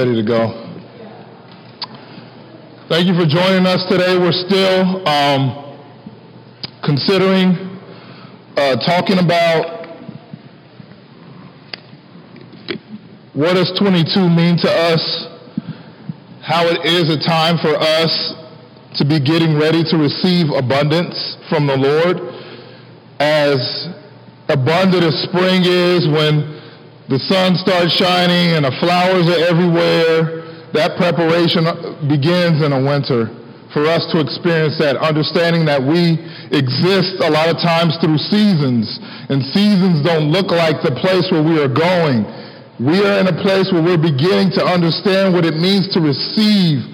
[0.00, 0.48] Ready to go.
[2.88, 4.16] Thank you for joining us today.
[4.16, 5.76] We're still um,
[6.82, 7.52] considering
[8.56, 9.92] uh, talking about
[13.34, 15.26] what does 22 mean to us,
[16.40, 18.32] how it is a time for us
[18.96, 22.16] to be getting ready to receive abundance from the Lord,
[23.20, 23.60] as
[24.48, 26.59] abundant as spring is when
[27.10, 30.46] the sun starts shining and the flowers are everywhere.
[30.70, 31.66] That preparation
[32.06, 33.26] begins in the winter
[33.74, 36.22] for us to experience that, understanding that we
[36.54, 38.86] exist a lot of times through seasons,
[39.26, 42.22] and seasons don't look like the place where we are going.
[42.78, 46.86] We are in a place where we're beginning to understand what it means to receive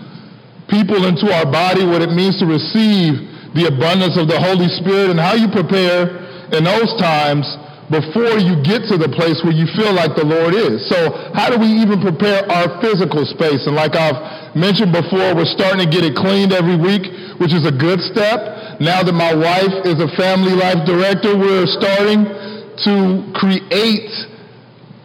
[0.73, 3.21] people into our body, what it means to receive
[3.53, 6.25] the abundance of the Holy Spirit, and how you prepare
[6.57, 7.45] in those times
[7.91, 10.83] before you get to the place where you feel like the Lord is.
[10.91, 13.63] So how do we even prepare our physical space?
[13.67, 17.07] And like I've mentioned before, we're starting to get it cleaned every week,
[17.39, 18.83] which is a good step.
[18.83, 22.95] Now that my wife is a family life director, we're starting to
[23.39, 24.11] create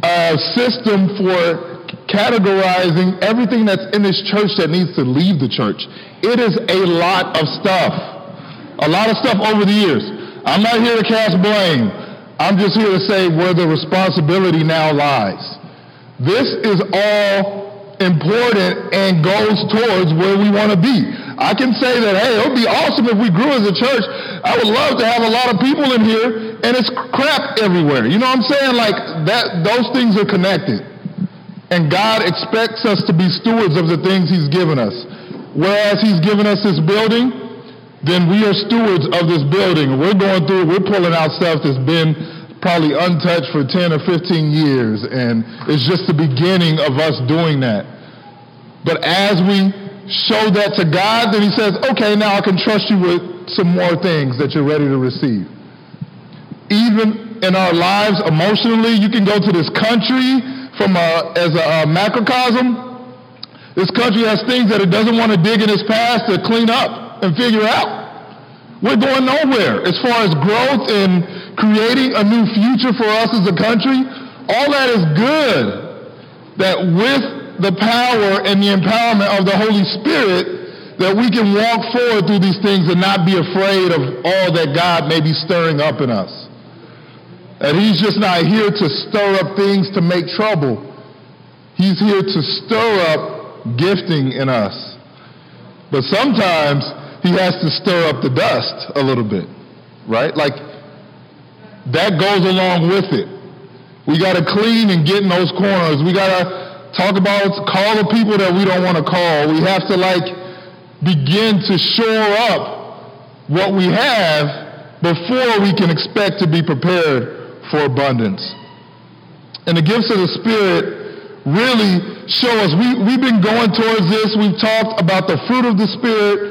[0.01, 1.69] a system for
[2.09, 5.85] categorizing everything that's in this church that needs to leave the church.
[6.25, 7.93] It is a lot of stuff.
[8.81, 10.03] A lot of stuff over the years.
[10.43, 12.00] I'm not here to cast blame.
[12.41, 15.45] I'm just here to say where the responsibility now lies.
[16.17, 17.61] This is all
[18.01, 21.05] important and goes towards where we want to be.
[21.37, 24.05] I can say that, hey, it would be awesome if we grew as a church.
[24.41, 28.09] I would love to have a lot of people in here, and it's crap everywhere.
[28.09, 28.73] You know what I'm saying?
[28.73, 28.97] Like
[29.29, 30.81] that, those things are connected.
[31.69, 34.93] And God expects us to be stewards of the things He's given us.
[35.53, 37.40] Whereas He's given us this building,
[38.03, 40.01] then we are stewards of this building.
[40.01, 42.17] We're going through, we're pulling out stuff that's been
[42.57, 47.61] probably untouched for 10 or 15 years, and it's just the beginning of us doing
[47.61, 47.85] that.
[48.85, 49.69] But as we
[50.09, 53.21] show that to God, then He says, okay, now I can trust you with
[53.53, 55.45] some more things that you're ready to receive.
[56.73, 60.41] Even in our lives emotionally, you can go to this country
[60.77, 62.89] from a, as a, a macrocosm.
[63.77, 66.69] This country has things that it doesn't want to dig in its past to clean
[66.69, 68.01] up and figure out.
[68.81, 71.21] We're going nowhere as far as growth and
[71.53, 74.01] creating a new future for us as a country.
[74.49, 75.65] All that is good.
[76.57, 77.23] That with
[77.61, 82.41] the power and the empowerment of the Holy Spirit, that we can walk forward through
[82.41, 86.09] these things and not be afraid of all that God may be stirring up in
[86.09, 86.29] us.
[87.61, 90.81] That he's just not here to stir up things to make trouble.
[91.77, 94.73] He's here to stir up gifting in us.
[95.93, 96.81] But sometimes
[97.21, 99.45] he has to stir up the dust a little bit,
[100.07, 100.35] right?
[100.35, 100.57] Like
[101.93, 103.29] that goes along with it.
[104.07, 106.01] We got to clean and get in those corners.
[106.01, 106.43] We got to
[106.97, 109.53] talk about, call the people that we don't want to call.
[109.53, 110.25] We have to like
[111.05, 113.09] begin to shore up
[113.49, 118.41] what we have before we can expect to be prepared for abundance.
[119.65, 122.73] And the gifts of the Spirit really show us.
[122.73, 124.33] We, we've been going towards this.
[124.37, 126.50] We've talked about the fruit of the Spirit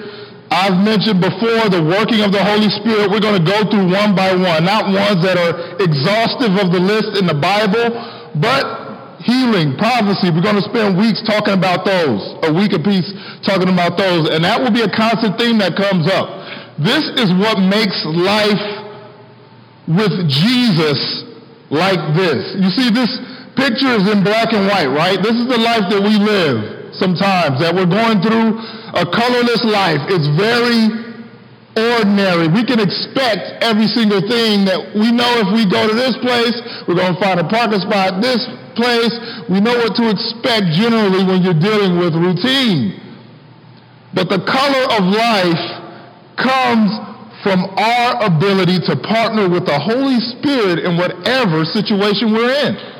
[0.50, 3.06] I've mentioned before the working of the Holy Spirit.
[3.06, 6.82] We're going to go through one by one, not ones that are exhaustive of the
[6.82, 7.94] list in the Bible,
[8.34, 8.66] but
[9.22, 10.34] healing, prophecy.
[10.34, 13.06] We're going to spend weeks talking about those, a week apiece
[13.46, 16.26] talking about those, and that will be a constant theme that comes up.
[16.82, 18.66] This is what makes life
[19.86, 20.98] with Jesus
[21.70, 22.58] like this.
[22.58, 23.12] You see, this
[23.54, 25.22] picture is in black and white, right?
[25.22, 28.60] This is the life that we live sometimes, that we're going through
[28.92, 30.04] a colorless life.
[30.12, 30.92] It's very
[31.74, 32.52] ordinary.
[32.52, 36.54] We can expect every single thing that we know if we go to this place,
[36.84, 38.44] we're going to find a parking spot this
[38.76, 39.14] place.
[39.48, 43.00] We know what to expect generally when you're dealing with routine.
[44.12, 45.64] But the color of life
[46.36, 46.90] comes
[47.42, 52.99] from our ability to partner with the Holy Spirit in whatever situation we're in.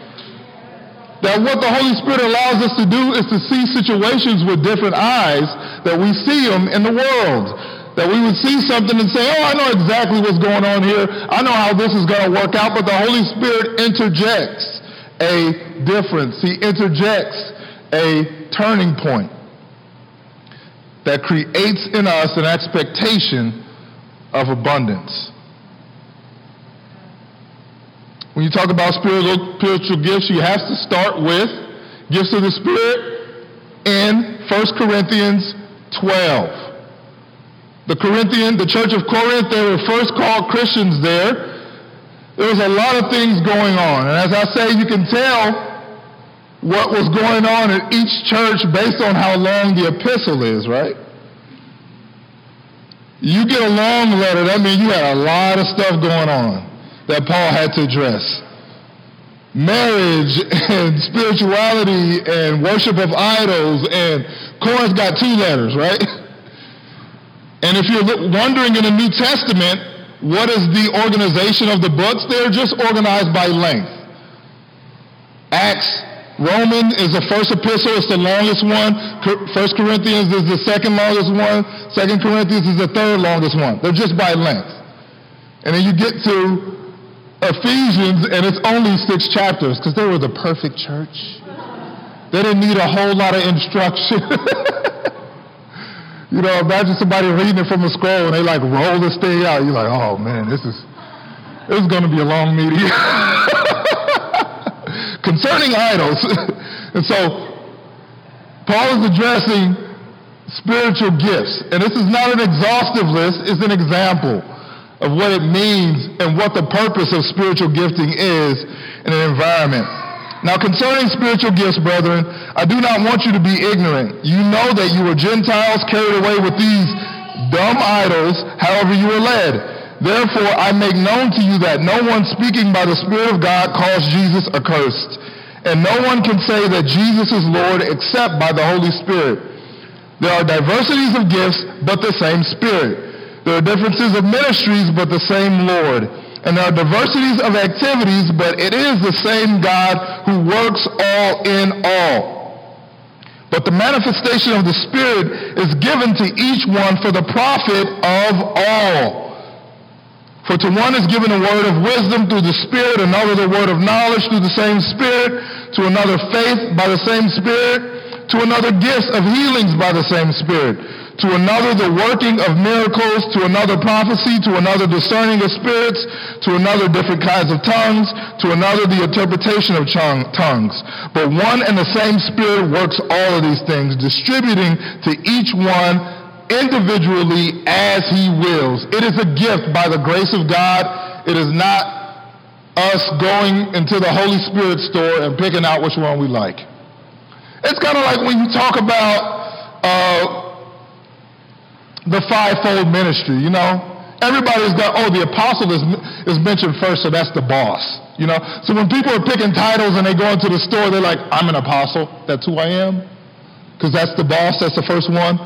[1.20, 4.96] That what the Holy Spirit allows us to do is to see situations with different
[4.96, 5.44] eyes
[5.84, 7.60] that we see them in the world.
[8.00, 11.04] That we would see something and say, oh, I know exactly what's going on here.
[11.28, 12.72] I know how this is going to work out.
[12.72, 14.80] But the Holy Spirit interjects
[15.20, 16.40] a difference.
[16.40, 17.36] He interjects
[17.92, 19.28] a turning point
[21.04, 23.60] that creates in us an expectation
[24.32, 25.32] of abundance.
[28.40, 31.52] When you talk about spiritual, spiritual gifts, you have to start with
[32.08, 33.36] gifts of the Spirit
[33.84, 35.44] in 1 Corinthians
[36.00, 36.48] 12.
[37.92, 41.68] The Corinthian, the church of Corinth, they were first called Christians there.
[42.40, 44.08] There was a lot of things going on.
[44.08, 45.52] And as I say, you can tell
[46.64, 50.96] what was going on in each church based on how long the epistle is, right?
[53.20, 56.69] You get a long letter, that means you had a lot of stuff going on
[57.10, 58.22] that Paul had to address.
[59.54, 60.40] Marriage
[60.70, 64.24] and spirituality and worship of idols and
[64.62, 66.02] Corinth got two letters, right?
[67.62, 69.84] And if you're wondering in the New Testament,
[70.24, 72.24] what is the organization of the books?
[72.24, 73.92] They're just organized by length.
[75.52, 75.88] Acts
[76.40, 78.96] Roman is the first epistle, it's the longest one.
[79.52, 81.68] First Corinthians is the second longest one.
[81.92, 83.76] Second Corinthians is the third longest one.
[83.84, 84.72] They're just by length.
[85.68, 86.79] And then you get to
[87.40, 91.40] Ephesians, and it's only six chapters because they were the perfect church.
[92.32, 94.20] They didn't need a whole lot of instruction.
[96.36, 99.42] you know, imagine somebody reading it from a scroll and they like roll this thing
[99.48, 99.64] out.
[99.64, 100.76] You're like, oh man, this is
[101.66, 102.76] this is going to be a long meeting.
[105.24, 106.20] concerning idols.
[106.94, 107.16] and so
[108.68, 109.80] Paul is addressing
[110.60, 111.64] spiritual gifts.
[111.72, 114.44] And this is not an exhaustive list, it's an example
[115.00, 118.60] of what it means and what the purpose of spiritual gifting is
[119.04, 119.88] in an environment.
[120.40, 122.24] Now, concerning spiritual gifts, brethren,
[122.56, 124.24] I do not want you to be ignorant.
[124.24, 126.88] You know that you were Gentiles carried away with these
[127.52, 129.60] dumb idols, however you were led.
[130.00, 133.76] Therefore, I make known to you that no one speaking by the Spirit of God
[133.76, 135.20] calls Jesus accursed.
[135.68, 139.44] And no one can say that Jesus is Lord except by the Holy Spirit.
[140.24, 143.09] There are diversities of gifts, but the same Spirit.
[143.44, 146.04] There are differences of ministries, but the same Lord.
[146.44, 151.44] And there are diversities of activities, but it is the same God who works all
[151.44, 152.40] in all.
[153.50, 158.34] But the manifestation of the Spirit is given to each one for the profit of
[158.56, 159.30] all.
[160.46, 163.68] For to one is given a word of wisdom through the Spirit, another the word
[163.68, 165.44] of knowledge through the same Spirit,
[165.76, 170.32] to another faith by the same Spirit, to another gifts of healings by the same
[170.32, 170.78] Spirit,
[171.20, 176.00] to another the working of miracles, to another prophecy, to another discerning of spirits,
[176.44, 178.08] to another different kinds of tongues,
[178.40, 180.72] to another the interpretation of tongues.
[181.12, 186.00] But one and the same Spirit works all of these things, distributing to each one
[186.48, 188.88] individually as he wills.
[188.90, 190.82] It is a gift by the grace of God.
[191.28, 192.00] It is not
[192.76, 196.58] us going into the Holy Spirit store and picking out which one we like.
[197.62, 199.20] It's kind of like when you talk about
[199.84, 200.49] uh,
[202.10, 203.86] the fivefold ministry, you know?
[204.20, 205.80] Everybody's got, oh, the apostle is,
[206.28, 207.80] is mentioned first, so that's the boss.
[208.20, 208.36] You know?
[208.68, 211.48] So when people are picking titles and they go into the store, they're like, I'm
[211.48, 212.04] an apostle.
[212.28, 213.00] That's who I am.
[213.78, 215.40] Because that's the boss, that's the first one.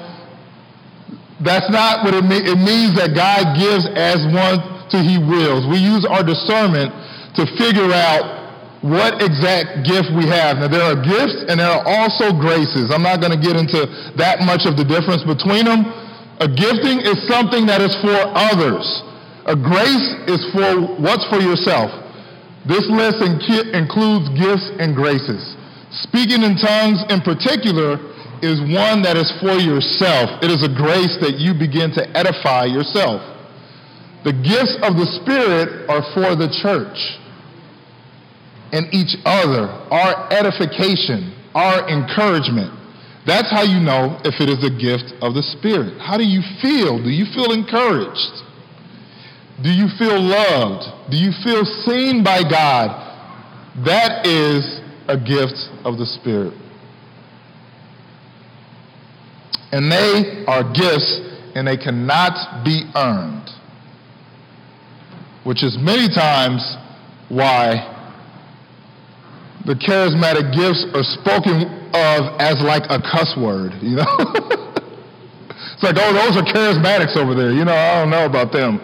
[1.39, 2.51] That's not what it means.
[2.51, 4.59] It means that God gives as one
[4.91, 5.71] to he wills.
[5.71, 6.91] We use our discernment
[7.39, 8.43] to figure out
[8.83, 10.59] what exact gift we have.
[10.59, 12.91] Now, there are gifts and there are also graces.
[12.91, 13.87] I'm not going to get into
[14.19, 16.04] that much of the difference between them.
[16.41, 18.83] A gifting is something that is for others.
[19.47, 21.93] A grace is for what's for yourself.
[22.67, 25.55] This list includes gifts and graces.
[26.09, 28.01] Speaking in tongues in particular
[28.43, 30.43] is one that is for yourself.
[30.43, 33.23] It is a grace that you begin to edify yourself.
[34.25, 36.99] The gifts of the Spirit are for the church
[38.73, 42.73] and each other, our edification, our encouragement.
[43.27, 45.99] That's how you know if it is a gift of the Spirit.
[46.01, 47.03] How do you feel?
[47.03, 48.43] Do you feel encouraged?
[49.63, 51.11] Do you feel loved?
[51.11, 53.01] Do you feel seen by God?
[53.87, 56.55] That is a gift of the Spirit.
[59.75, 61.21] and they are gifts
[61.57, 63.51] and they cannot be earned.
[65.43, 66.63] Which is many times
[67.29, 67.94] why
[69.65, 74.05] the charismatic gifts are spoken of as like a cuss word, you know?
[75.73, 77.51] it's like, oh, those are charismatics over there.
[77.51, 78.81] You know, I don't know about them.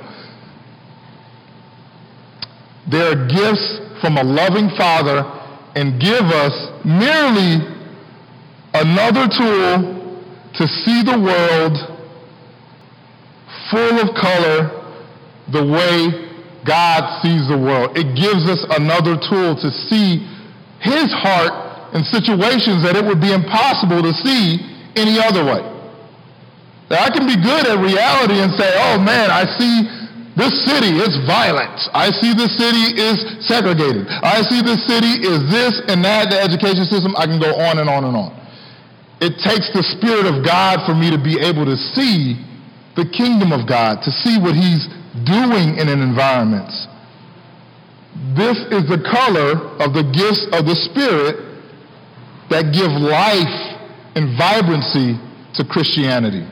[2.90, 5.20] They're gifts from a loving Father
[5.76, 7.60] and give us merely
[8.72, 10.00] another tool
[10.54, 11.76] to see the world
[13.70, 14.80] full of color
[15.52, 16.30] the way
[16.66, 17.96] God sees the world.
[17.96, 20.26] It gives us another tool to see
[20.80, 24.58] his heart in situations that it would be impossible to see
[24.96, 25.62] any other way.
[26.90, 29.86] Now, I can be good at reality and say, oh man, I see
[30.34, 31.74] this city is violent.
[31.94, 34.08] I see this city is segregated.
[34.08, 37.14] I see this city is this and that, the education system.
[37.14, 38.30] I can go on and on and on.
[39.20, 42.40] It takes the Spirit of God for me to be able to see
[42.96, 44.88] the kingdom of God, to see what He's
[45.28, 46.72] doing in an environment.
[48.34, 51.50] This is the color of the gifts of the Spirit
[52.50, 53.78] that give life
[54.18, 55.14] and vibrancy
[55.54, 56.46] to Christianity.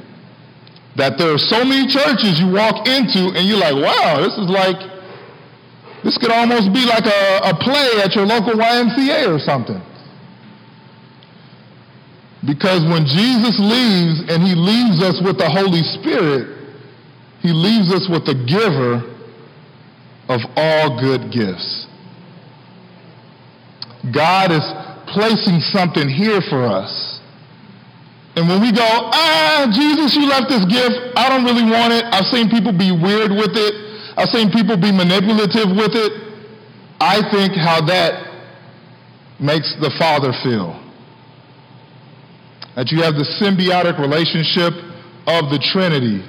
[0.94, 4.46] That there are so many churches you walk into and you're like, wow, this is
[4.46, 4.78] like,
[6.02, 9.82] this could almost be like a, a play at your local YMCA or something.
[12.46, 16.54] Because when Jesus leaves and he leaves us with the Holy Spirit,
[17.42, 19.17] he leaves us with the giver
[20.28, 21.87] of all good gifts.
[24.12, 24.64] God is
[25.12, 27.20] placing something here for us.
[28.37, 31.16] And when we go, ah, Jesus, you left this gift.
[31.16, 32.04] I don't really want it.
[32.12, 33.75] I've seen people be weird with it.
[34.16, 36.12] I've seen people be manipulative with it.
[37.00, 38.28] I think how that
[39.40, 40.78] makes the Father feel.
[42.76, 44.75] That you have the symbiotic relationship
[45.26, 46.23] of the Trinity.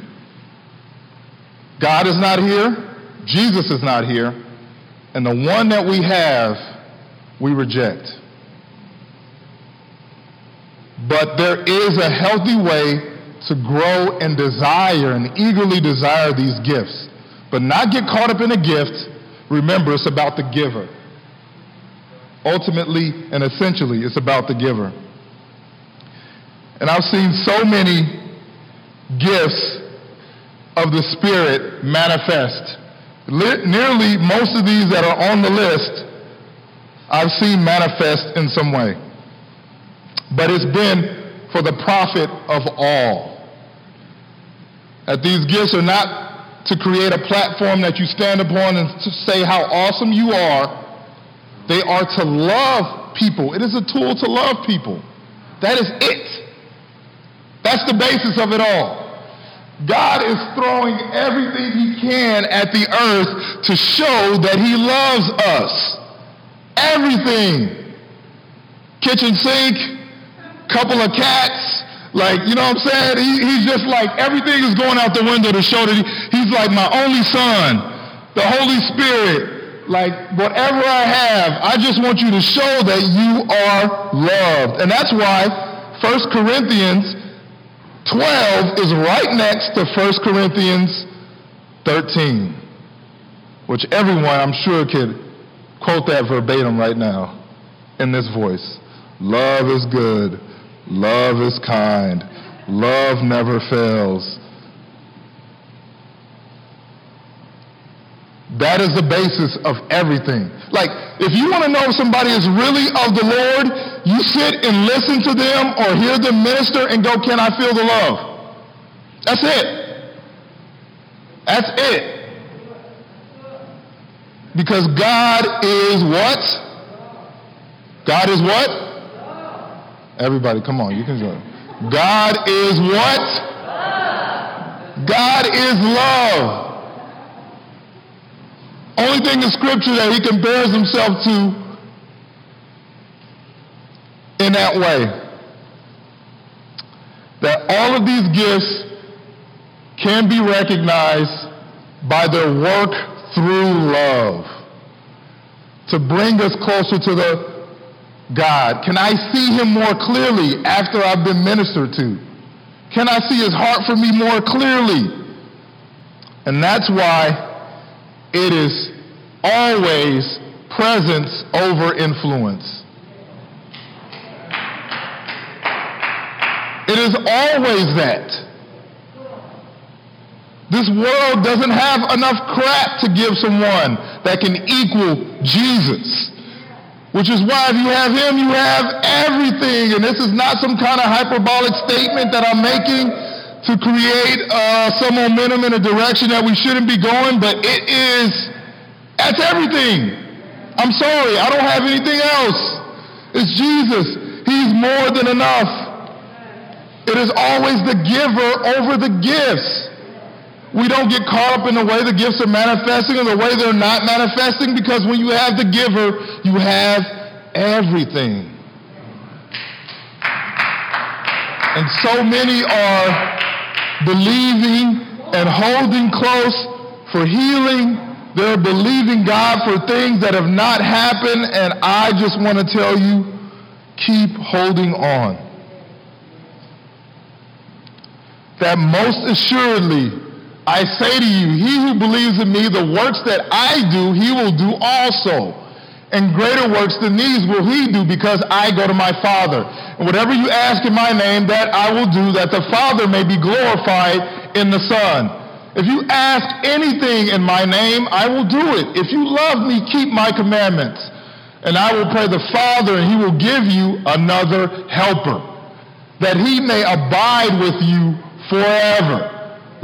[1.79, 2.88] God is not here.
[3.29, 4.33] Jesus is not here.
[5.13, 6.57] And the one that we have,
[7.39, 8.09] we reject.
[11.07, 13.17] But there is a healthy way
[13.47, 17.07] to grow and desire and eagerly desire these gifts.
[17.51, 18.93] But not get caught up in a gift.
[19.49, 20.89] Remember, it's about the giver.
[22.45, 24.91] Ultimately and essentially, it's about the giver.
[26.79, 28.03] And I've seen so many
[29.17, 29.79] gifts
[30.77, 32.77] of the Spirit manifest.
[33.29, 36.05] Nearly most of these that are on the list,
[37.09, 38.97] I've seen manifest in some way
[40.35, 43.49] but it's been for the profit of all.
[45.07, 49.09] That these gifts are not to create a platform that you stand upon and to
[49.25, 50.69] say how awesome you are.
[51.65, 53.53] They are to love people.
[53.53, 55.01] It is a tool to love people.
[55.61, 56.25] That is it.
[57.63, 58.98] That's the basis of it all.
[59.87, 65.73] God is throwing everything he can at the earth to show that he loves us.
[66.75, 67.95] Everything.
[68.99, 69.77] Kitchen sink,
[70.67, 71.83] couple of cats.
[72.11, 73.17] Like, you know what I'm saying?
[73.23, 76.03] He, he's just like, everything is going out the window to show that he,
[76.35, 77.79] he's like my only son,
[78.35, 79.87] the Holy Spirit.
[79.87, 84.81] Like, whatever I have, I just want you to show that you are loved.
[84.81, 85.47] And that's why
[86.01, 87.18] 1 Corinthians
[88.11, 91.05] 12 is right next to 1 Corinthians
[91.85, 92.53] 13,
[93.67, 95.17] which everyone, I'm sure, could
[95.81, 97.35] quote that verbatim right now
[97.99, 98.79] in this voice.
[99.19, 100.39] Love is good.
[100.87, 102.23] Love is kind.
[102.67, 104.28] Love never fails.
[108.59, 110.51] That is the basis of everything.
[110.75, 110.91] Like,
[111.23, 113.71] if you want to know if somebody is really of the Lord,
[114.03, 117.73] you sit and listen to them or hear them minister and go, Can I feel
[117.73, 118.51] the love?
[119.23, 119.65] That's it.
[121.47, 122.19] That's it.
[124.55, 126.43] Because God is what?
[128.05, 128.69] God is what?
[130.19, 131.39] Everybody, come on, you can join.
[131.89, 133.23] God is what?
[135.07, 136.68] God is love.
[138.99, 141.35] Only thing in Scripture that he compares himself to
[144.43, 145.07] in that way.
[147.41, 148.83] That all of these gifts
[150.03, 151.47] can be recognized
[152.09, 152.91] by their work
[153.35, 154.45] through love
[155.89, 157.67] to bring us closer to the
[158.35, 158.83] God?
[158.85, 162.19] Can I see him more clearly after I've been ministered to?
[162.93, 165.07] Can I see his heart for me more clearly?
[166.45, 167.48] And that's why
[168.33, 168.91] it is
[169.43, 170.39] always
[170.75, 172.83] presence over influence.
[176.89, 178.25] It is always that.
[180.69, 186.29] This world doesn't have enough crap to give someone that can equal Jesus.
[187.11, 189.97] Which is why if you have him, you have everything.
[189.97, 193.09] And this is not some kind of hyperbolic statement that I'm making
[193.69, 197.85] to create uh, some momentum in a direction that we shouldn't be going, but it
[197.85, 198.33] is,
[199.13, 200.09] that's everything.
[200.73, 202.61] I'm sorry, I don't have anything else.
[203.37, 204.17] It's Jesus.
[204.49, 205.69] He's more than enough.
[207.05, 209.69] It is always the giver over the gifts.
[210.73, 213.53] We don't get caught up in the way the gifts are manifesting or the way
[213.53, 217.05] they're not manifesting because when you have the giver, you have
[217.53, 218.49] everything.
[221.77, 223.39] And so many are
[224.05, 225.01] believing
[225.33, 226.57] and holding close
[227.11, 227.97] for healing.
[228.35, 231.45] They're believing God for things that have not happened.
[231.51, 233.25] And I just want to tell you,
[233.97, 235.37] keep holding on.
[238.59, 240.11] That most assuredly,
[240.67, 244.31] I say to you, he who believes in me, the works that I do, he
[244.31, 245.68] will do also.
[246.11, 249.61] And greater works than these will he do because I go to my Father.
[249.61, 253.21] And whatever you ask in my name, that I will do, that the Father may
[253.21, 255.29] be glorified in the Son.
[255.77, 258.97] If you ask anything in my name, I will do it.
[258.97, 260.97] If you love me, keep my commandments.
[261.61, 265.37] And I will pray the Father, and he will give you another helper,
[266.25, 268.17] that he may abide with you
[268.49, 269.29] forever.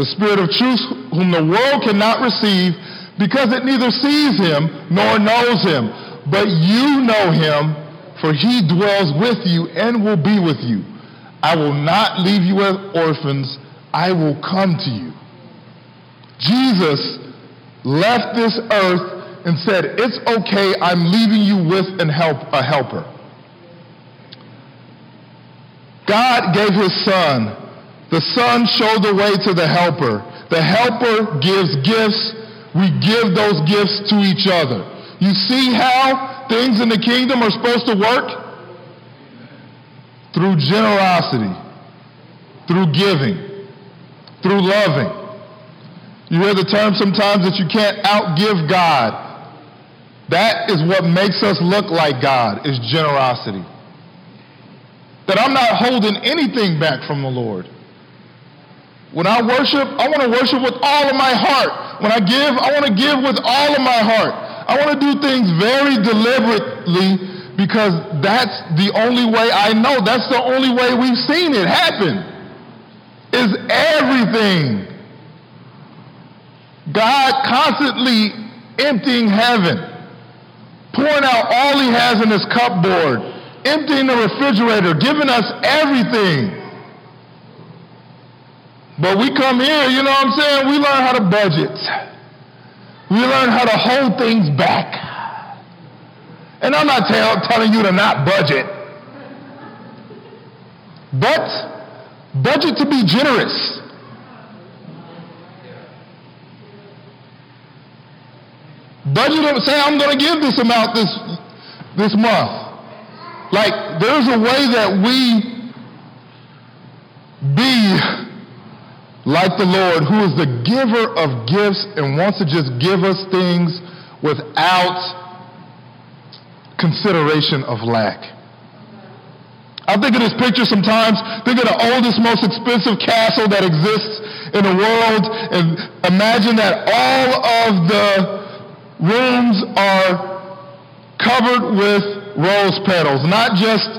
[0.02, 0.82] The Spirit of truth,
[1.14, 2.74] whom the world cannot receive,
[3.22, 5.94] because it neither sees him nor knows him
[6.30, 7.76] but you know him,
[8.22, 10.84] for he dwells with you and will be with you.
[11.44, 13.58] I will not leave you as orphans,
[13.94, 15.12] I will come to you.
[16.40, 17.20] Jesus
[17.84, 23.06] left this earth and said, It's okay, I'm leaving you with an help, a helper.
[26.08, 27.54] God gave his son.
[28.10, 30.22] The son showed the way to the helper.
[30.50, 32.34] The helper gives gifts.
[32.74, 34.95] We give those gifts to each other.
[35.26, 38.30] You see how things in the kingdom are supposed to work?
[40.38, 41.50] Through generosity,
[42.70, 43.66] through giving,
[44.46, 45.10] through loving.
[46.30, 49.18] You hear the term sometimes that you can't outgive God.
[50.30, 53.66] That is what makes us look like God, is generosity.
[55.26, 57.66] That I'm not holding anything back from the Lord.
[59.12, 62.04] When I worship, I want to worship with all of my heart.
[62.04, 64.45] When I give, I want to give with all of my heart.
[64.68, 70.02] I want to do things very deliberately because that's the only way I know.
[70.04, 72.22] That's the only way we've seen it happen.
[73.32, 74.88] Is everything.
[76.94, 78.32] God constantly
[78.80, 79.78] emptying heaven,
[80.94, 83.20] pouring out all he has in his cupboard,
[83.66, 86.62] emptying the refrigerator, giving us everything.
[89.02, 90.68] But we come here, you know what I'm saying?
[90.68, 91.76] We learn how to budget.
[93.10, 95.14] We learn how to hold things back.
[96.62, 98.66] And I'm not tell, telling you to not budget,
[101.14, 101.46] but
[102.42, 103.82] budget to be generous.
[109.14, 111.14] Budget, to say I'm going to give this amount this,
[111.96, 112.66] this month.
[113.52, 115.56] Like, there's a way that we
[117.54, 118.00] be
[119.26, 123.18] like the Lord, who is the giver of gifts and wants to just give us
[123.34, 123.82] things
[124.22, 125.02] without
[126.78, 128.22] consideration of lack.
[129.88, 134.22] I think of this picture sometimes, think of the oldest, most expensive castle that exists
[134.54, 138.10] in the world, and imagine that all of the
[139.02, 140.36] rooms are
[141.18, 142.06] covered with
[142.38, 143.90] rose petals, not just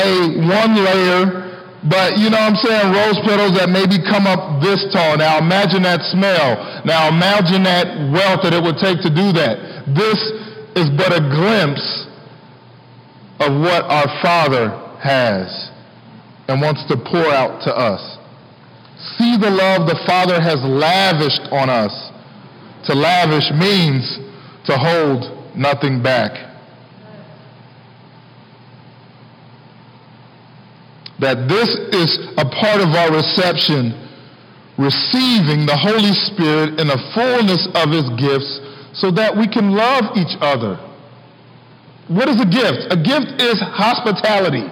[0.00, 1.45] a one layer
[1.88, 2.86] but you know what I'm saying?
[2.90, 5.16] Rose petals that maybe come up this tall.
[5.16, 6.82] Now imagine that smell.
[6.84, 9.86] Now imagine that wealth that it would take to do that.
[9.94, 10.18] This
[10.74, 12.06] is but a glimpse
[13.38, 15.70] of what our Father has
[16.48, 18.02] and wants to pour out to us.
[19.18, 21.92] See the love the Father has lavished on us.
[22.86, 24.18] To lavish means
[24.66, 26.45] to hold nothing back.
[31.18, 33.96] That this is a part of our reception,
[34.76, 38.60] receiving the Holy Spirit in the fullness of his gifts
[38.92, 40.76] so that we can love each other.
[42.08, 42.92] What is a gift?
[42.92, 44.68] A gift is hospitality.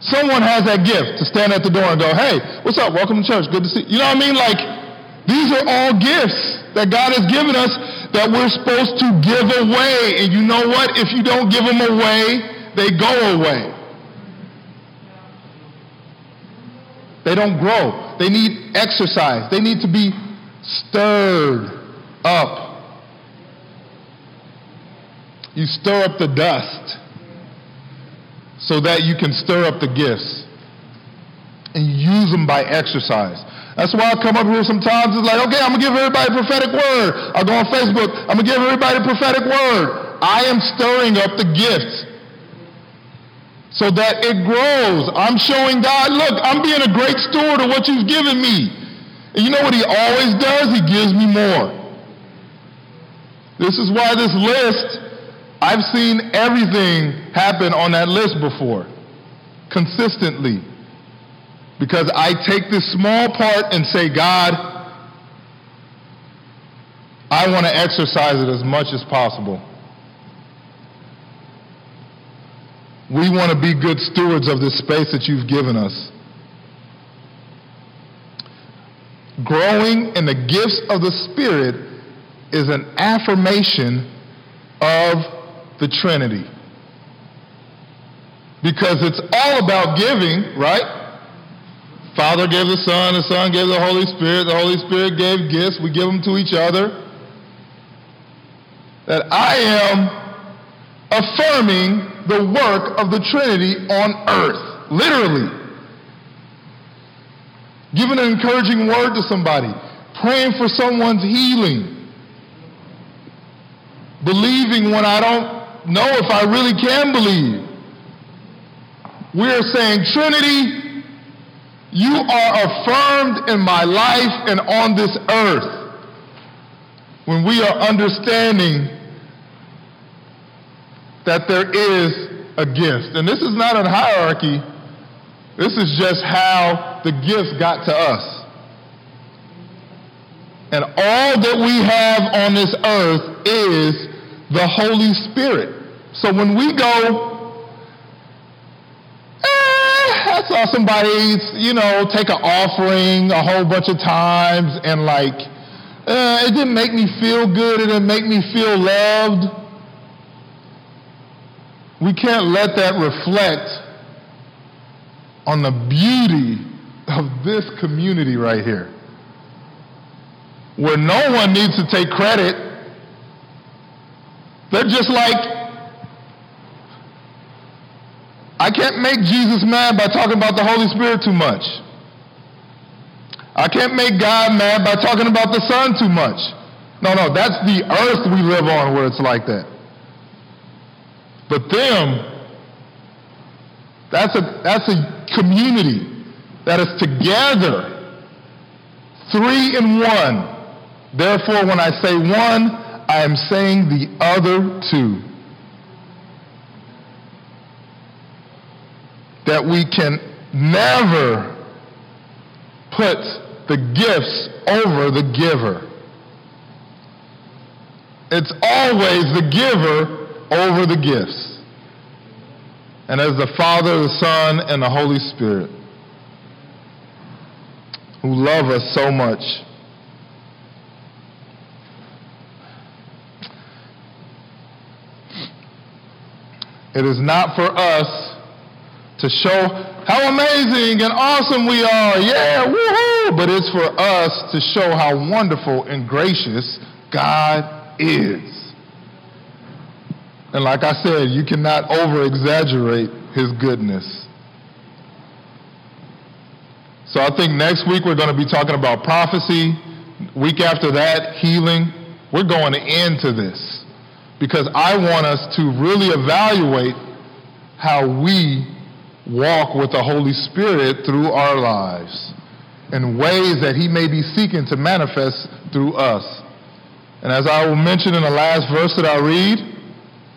[0.00, 2.94] Someone has that gift to stand at the door and go, hey, what's up?
[2.94, 3.46] Welcome to church.
[3.50, 3.94] Good to see you.
[3.94, 4.34] You know what I mean?
[4.34, 4.60] Like,
[5.26, 6.40] these are all gifts
[6.74, 7.70] that God has given us
[8.10, 10.18] that we're supposed to give away.
[10.18, 10.98] And you know what?
[10.98, 12.42] If you don't give them away,
[12.74, 13.70] they go away.
[17.24, 18.16] They don't grow.
[18.18, 19.50] They need exercise.
[19.50, 20.10] They need to be
[20.62, 21.70] stirred
[22.24, 22.82] up.
[25.54, 26.98] You stir up the dust
[28.58, 30.46] so that you can stir up the gifts
[31.74, 33.38] and use them by exercise.
[33.76, 35.16] That's why I come up here sometimes.
[35.16, 37.10] It's like, okay, I'm gonna give everybody a prophetic word.
[37.32, 38.12] I go on Facebook.
[38.28, 40.20] I'm gonna give everybody a prophetic word.
[40.20, 42.11] I am stirring up the gifts
[43.74, 45.08] so that it grows.
[45.16, 48.68] I'm showing God, look, I'm being a great steward of what you've given me.
[49.34, 50.68] And you know what he always does?
[50.76, 51.72] He gives me more.
[53.58, 55.00] This is why this list,
[55.60, 58.84] I've seen everything happen on that list before,
[59.70, 60.60] consistently.
[61.80, 64.52] Because I take this small part and say, God,
[67.30, 69.56] I want to exercise it as much as possible.
[73.12, 75.92] We want to be good stewards of this space that you've given us.
[79.44, 81.76] Growing in the gifts of the Spirit
[82.52, 84.08] is an affirmation
[84.80, 85.20] of
[85.78, 86.48] the Trinity.
[88.62, 90.88] Because it's all about giving, right?
[92.16, 95.80] Father gave the Son, the Son gave the Holy Spirit, the Holy Spirit gave gifts,
[95.82, 96.96] we give them to each other.
[99.06, 100.21] That I am
[101.12, 105.60] affirming the work of the Trinity on earth, literally.
[107.94, 109.72] Giving an encouraging word to somebody,
[110.20, 112.08] praying for someone's healing,
[114.24, 117.68] believing when I don't know if I really can believe.
[119.34, 121.02] We're saying, Trinity,
[121.90, 125.92] you are affirmed in my life and on this earth
[127.26, 128.91] when we are understanding
[131.24, 132.12] that there is
[132.56, 133.16] a gift.
[133.16, 134.60] And this is not a hierarchy,
[135.56, 138.24] this is just how the gift got to us.
[140.72, 144.08] And all that we have on this earth is
[144.50, 145.82] the Holy Spirit.
[146.14, 147.32] So when we go
[150.32, 155.36] I saw somebody, you know, take an offering a whole bunch of times and like,
[156.06, 157.80] uh, it didn't make me feel good.
[157.80, 159.61] It didn't make me feel loved.
[162.02, 163.70] We can't let that reflect
[165.46, 166.66] on the beauty
[167.06, 168.90] of this community right here.
[170.76, 172.56] Where no one needs to take credit.
[174.72, 175.62] They're just like
[178.58, 181.62] I can't make Jesus mad by talking about the Holy Spirit too much.
[183.54, 186.38] I can't make God mad by talking about the Son too much.
[187.02, 189.71] No, no, that's the earth we live on where it's like that.
[191.48, 192.28] But them,
[194.10, 196.24] that's a, that's a community
[196.64, 198.16] that is together,
[199.30, 200.48] three in one.
[201.16, 202.70] Therefore, when I say one,
[203.08, 205.32] I am saying the other two.
[209.46, 210.18] that we can
[210.54, 211.56] never
[212.92, 213.18] put
[213.68, 215.88] the gifts over the giver.
[218.30, 220.21] It's always the giver
[220.52, 221.60] over the gifts.
[223.08, 225.70] And as the Father, the Son, and the Holy Spirit,
[228.22, 229.40] who love us so much,
[236.94, 238.36] it is not for us
[239.18, 239.68] to show
[240.06, 242.18] how amazing and awesome we are.
[242.18, 243.36] Yeah, woohoo!
[243.36, 246.78] But it's for us to show how wonderful and gracious
[247.12, 248.61] God is.
[250.52, 254.04] And like I said, you cannot over exaggerate his goodness.
[257.08, 259.76] So I think next week we're going to be talking about prophecy.
[260.36, 261.92] Week after that, healing.
[262.32, 263.84] We're going into this
[264.40, 266.96] because I want us to really evaluate
[267.76, 268.64] how we
[269.28, 272.32] walk with the Holy Spirit through our lives
[272.92, 276.24] in ways that he may be seeking to manifest through us.
[277.22, 279.58] And as I will mention in the last verse that I read,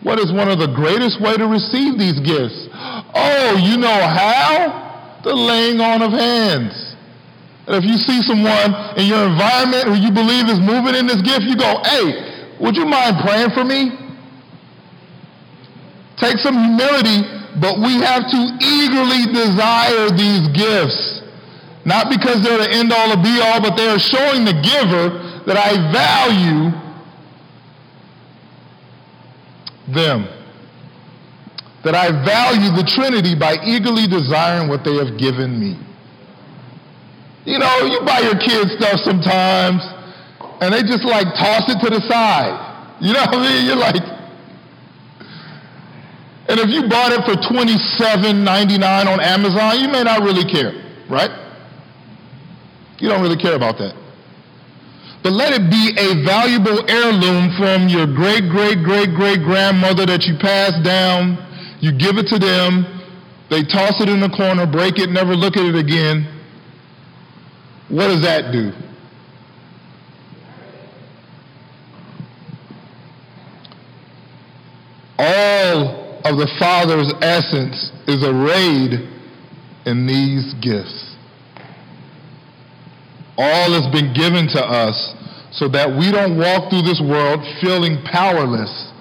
[0.06, 2.70] what is one of the greatest way to receive these gifts?
[2.72, 5.18] Oh, you know how?
[5.26, 6.96] The laying on of hands.
[7.66, 8.70] And if you see someone
[9.02, 12.78] in your environment who you believe is moving in this gift, you go, hey, would
[12.78, 13.90] you mind praying for me?
[16.22, 21.22] Take some humility but we have to eagerly desire these gifts.
[21.86, 25.44] Not because they're the end all or be all, but they are showing the giver
[25.46, 26.74] that I value
[29.94, 30.28] them.
[31.84, 35.78] That I value the Trinity by eagerly desiring what they have given me.
[37.46, 39.86] You know, you buy your kids stuff sometimes,
[40.62, 42.98] and they just like toss it to the side.
[43.00, 43.66] You know what I mean?
[43.68, 44.02] You're like,
[46.48, 50.74] and if you bought it for $27.99 on Amazon, you may not really care,
[51.10, 51.30] right?
[53.00, 54.05] You don't really care about that.
[55.26, 60.28] But let it be a valuable heirloom from your great, great, great, great grandmother that
[60.28, 61.42] you passed down.
[61.82, 62.86] You give it to them.
[63.50, 66.32] They toss it in the corner, break it, never look at it again.
[67.90, 68.70] What does that do?
[75.18, 79.10] All of the Father's essence is arrayed
[79.88, 81.05] in these gifts.
[83.38, 84.96] All has been given to us
[85.52, 88.92] so that we don't walk through this world feeling powerless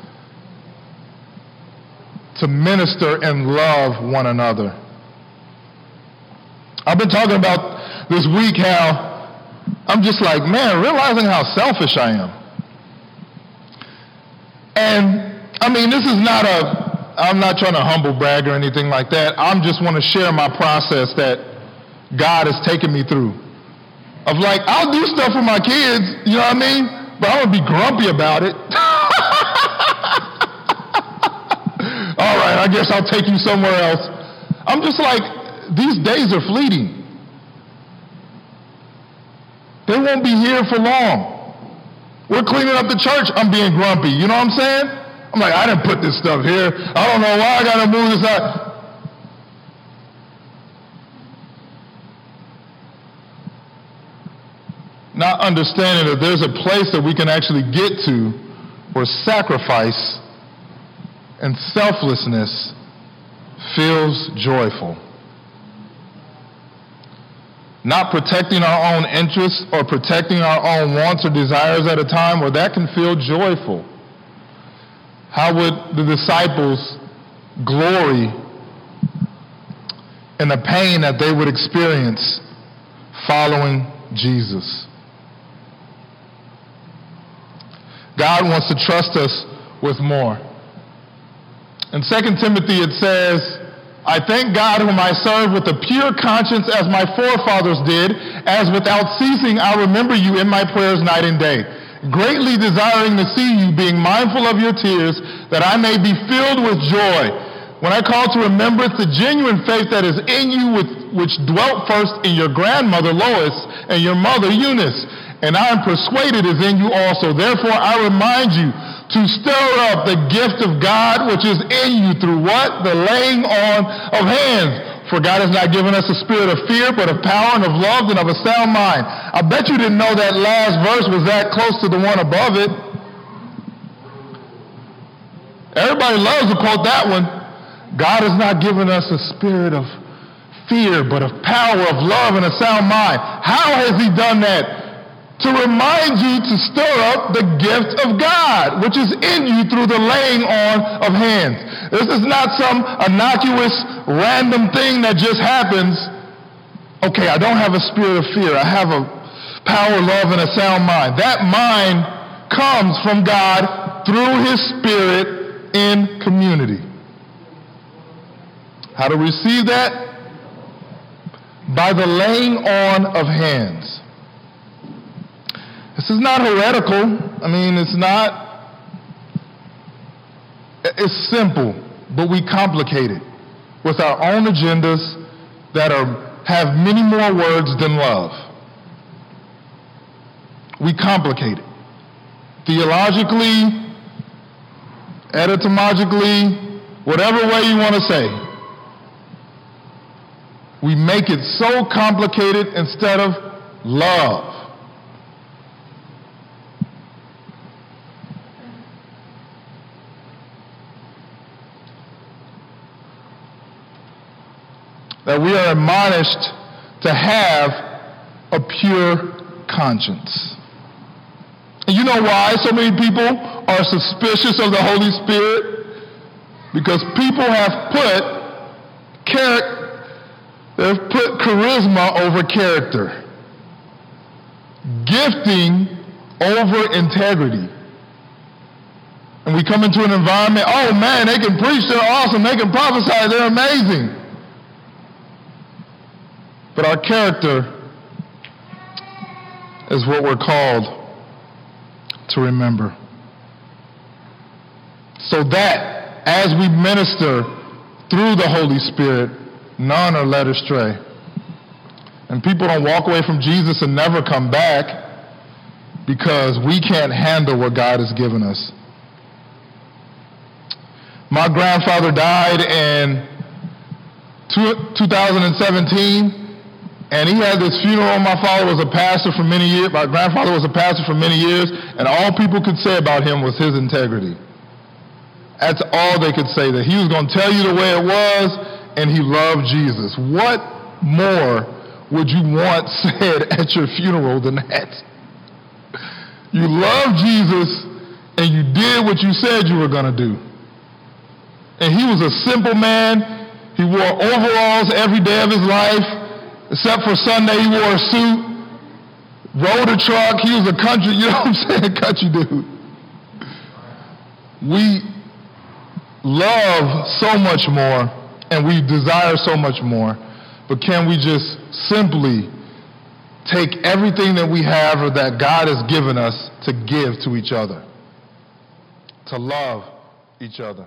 [2.41, 4.71] to minister and love one another.
[6.87, 9.15] I've been talking about this week how
[9.87, 12.31] I'm just like, man, realizing how selfish I am.
[14.77, 18.89] And I mean, this is not a, I'm not trying to humble brag or anything
[18.89, 19.35] like that.
[19.39, 21.39] I'm just want to share my process that
[22.19, 23.44] God has taken me through.
[24.27, 26.89] Of like, I'll do stuff for my kids, you know what I mean?
[27.21, 28.57] But I'm to be grumpy about it.
[32.17, 34.01] All right, I guess I'll take you somewhere else.
[34.67, 35.21] I'm just like,
[35.77, 37.05] these days are fleeting.
[39.87, 41.35] They won't be here for long.
[42.31, 43.29] We're cleaning up the church.
[43.37, 44.09] I'm being grumpy.
[44.09, 44.87] You know what I'm saying?
[45.35, 46.73] I'm like, I didn't put this stuff here.
[46.73, 48.64] I don't know why I got to move this out.
[55.15, 58.35] Not understanding that there's a place that we can actually get to
[58.93, 60.19] where sacrifice
[61.41, 62.75] and selflessness
[63.77, 64.99] feels joyful
[67.85, 72.41] not protecting our own interests or protecting our own wants or desires at a time
[72.41, 73.85] where that can feel joyful.
[75.31, 76.97] How would the disciples
[77.65, 78.33] glory
[80.41, 82.41] in the pain that they would experience
[83.29, 84.84] following Jesus?
[88.17, 89.33] God wants to trust us
[89.83, 90.39] with more.
[91.93, 93.39] In 2 Timothy it says,
[94.05, 98.13] I thank God whom I serve with a pure conscience as my forefathers did,
[98.45, 101.65] as without ceasing I remember you in my prayers night and day,
[102.13, 105.17] greatly desiring to see you, being mindful of your tears,
[105.49, 107.33] that I may be filled with joy.
[107.81, 111.89] When I call to remembrance the genuine faith that is in you, with, which dwelt
[111.89, 113.57] first in your grandmother Lois
[113.89, 115.05] and your mother Eunice,
[115.45, 117.37] and I am persuaded is in you also.
[117.37, 122.17] Therefore I remind you to stir up the gift of God which is in you
[122.17, 122.81] through what?
[122.81, 123.85] The laying on
[124.17, 124.73] of hands.
[125.13, 127.77] For God has not given us a spirit of fear, but of power and of
[127.77, 129.05] love and of a sound mind.
[129.05, 132.57] I bet you didn't know that last verse was that close to the one above
[132.57, 132.73] it.
[135.77, 137.29] Everybody loves to quote that one.
[138.01, 139.85] God has not given us a spirit of
[140.73, 143.21] fear, but of power, of love, and a sound mind.
[143.21, 144.84] How has he done that?
[145.41, 149.91] To remind you to stir up the gift of God, which is in you through
[149.91, 151.59] the laying on of hands.
[151.91, 153.75] This is not some innocuous,
[154.07, 155.99] random thing that just happens.
[157.03, 158.55] Okay, I don't have a spirit of fear.
[158.55, 159.03] I have a
[159.67, 161.19] power, love, and a sound mind.
[161.19, 162.07] That mind
[162.55, 166.79] comes from God through his spirit in community.
[168.95, 169.91] How to receive that?
[171.75, 173.94] By the laying on of hands.
[176.05, 177.17] This is not heretical.
[177.43, 178.77] I mean, it's not,
[180.85, 181.73] it's simple,
[182.15, 183.23] but we complicate it
[183.87, 185.01] with our own agendas
[185.73, 186.05] that are,
[186.45, 188.33] have many more words than love.
[190.79, 191.65] We complicate it.
[192.67, 193.89] Theologically,
[195.33, 198.29] etymologically, whatever way you want to say.
[200.83, 203.33] We make it so complicated instead of
[203.87, 204.54] love.
[215.27, 216.53] That we are admonished
[217.03, 217.71] to have
[218.53, 219.35] a pure
[219.69, 220.57] conscience.
[221.87, 223.37] And you know why so many people
[223.69, 225.87] are suspicious of the Holy Spirit?
[226.73, 228.23] Because people have put
[229.27, 230.09] character,
[230.77, 233.25] they've put charisma over character,
[235.05, 235.89] gifting
[236.41, 237.69] over integrity.
[239.47, 242.73] And we come into an environment, oh man, they can preach, they're awesome, they can
[242.73, 244.24] prophesy, they're amazing.
[246.75, 247.71] But our character
[249.91, 250.85] is what we're called
[252.31, 252.97] to remember.
[255.19, 257.43] So that as we minister
[258.11, 259.31] through the Holy Spirit,
[259.79, 260.99] none are led astray.
[262.29, 265.05] And people don't walk away from Jesus and never come back
[266.07, 268.73] because we can't handle what God has given us.
[271.31, 273.29] My grandfather died in
[274.55, 276.44] 2017.
[277.15, 278.19] And he had this funeral.
[278.19, 279.95] My father was a pastor for many years.
[279.95, 281.71] My grandfather was a pastor for many years.
[281.71, 284.35] And all people could say about him was his integrity.
[285.63, 288.03] That's all they could say, that he was going to tell you the way it
[288.03, 288.51] was,
[288.99, 290.19] and he loved Jesus.
[290.19, 290.59] What
[291.07, 291.63] more
[292.11, 294.91] would you want said at your funeral than that?
[296.51, 297.71] You loved Jesus,
[298.43, 300.35] and you did what you said you were going to do.
[301.79, 303.23] And he was a simple man.
[303.79, 306.24] He wore overalls every day of his life.
[306.75, 308.39] Except for Sunday, he wore a suit,
[309.55, 310.43] rode a truck.
[310.43, 312.67] He was a country, you know what I'm saying, country dude.
[314.59, 314.99] We
[316.25, 318.11] love so much more
[318.51, 320.19] and we desire so much more,
[320.69, 322.51] but can we just simply
[323.47, 326.35] take everything that we have or that God has given us
[326.67, 327.87] to give to each other,
[329.27, 329.85] to love
[330.41, 330.87] each other?